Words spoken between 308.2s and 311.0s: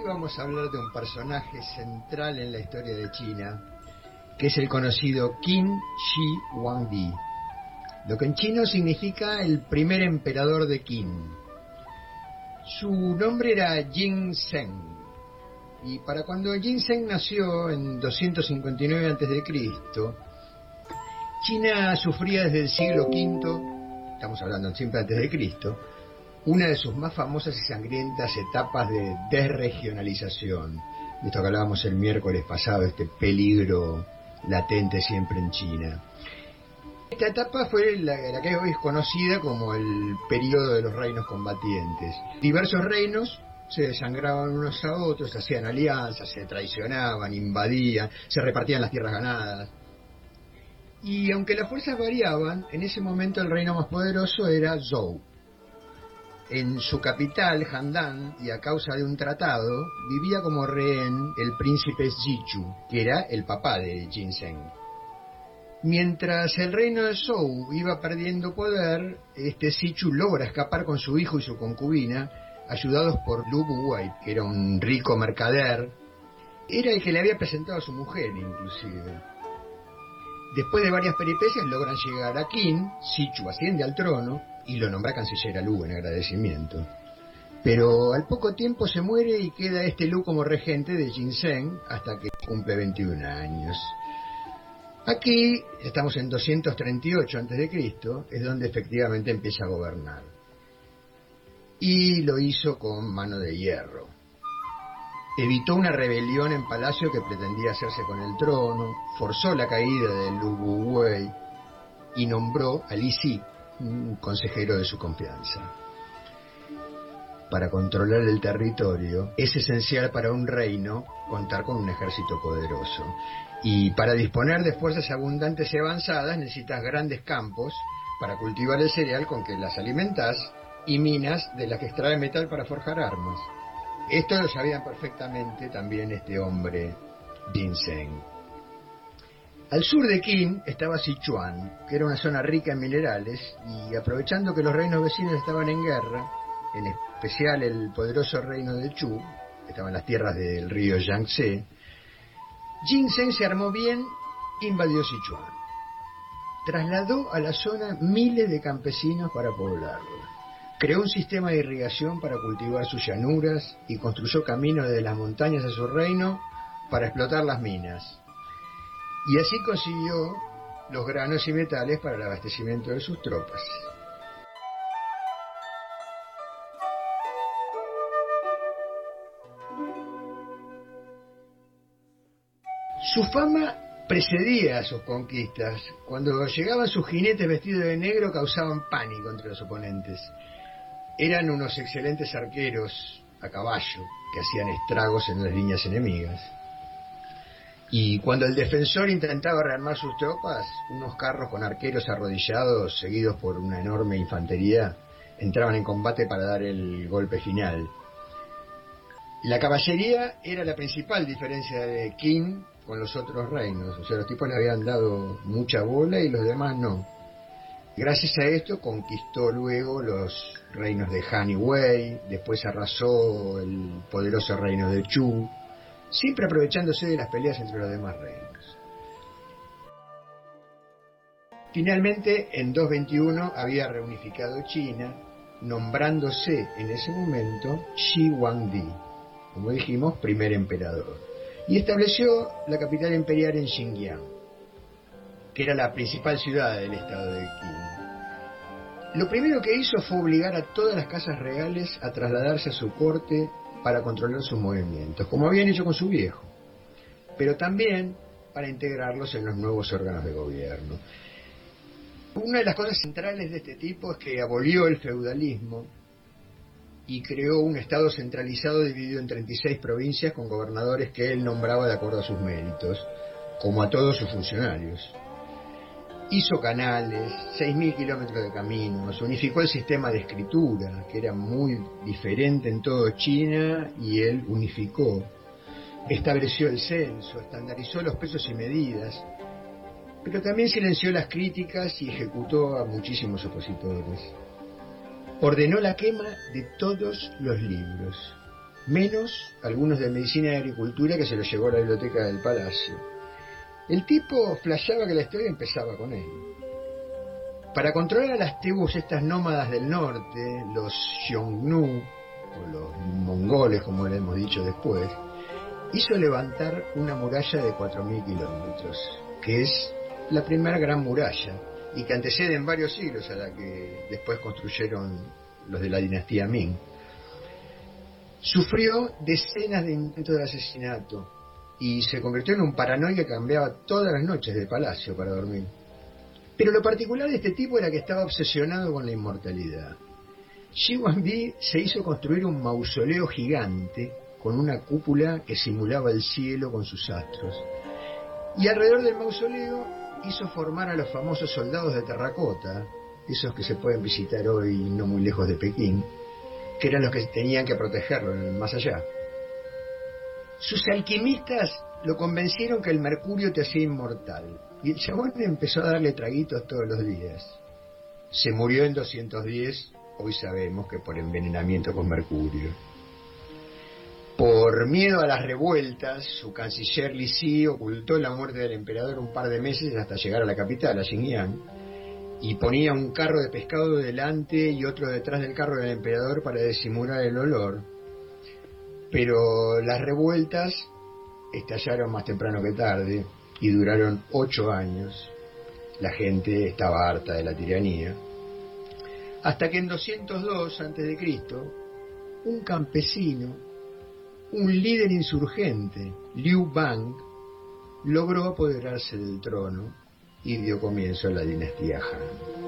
a las tribus estas nómadas del norte, los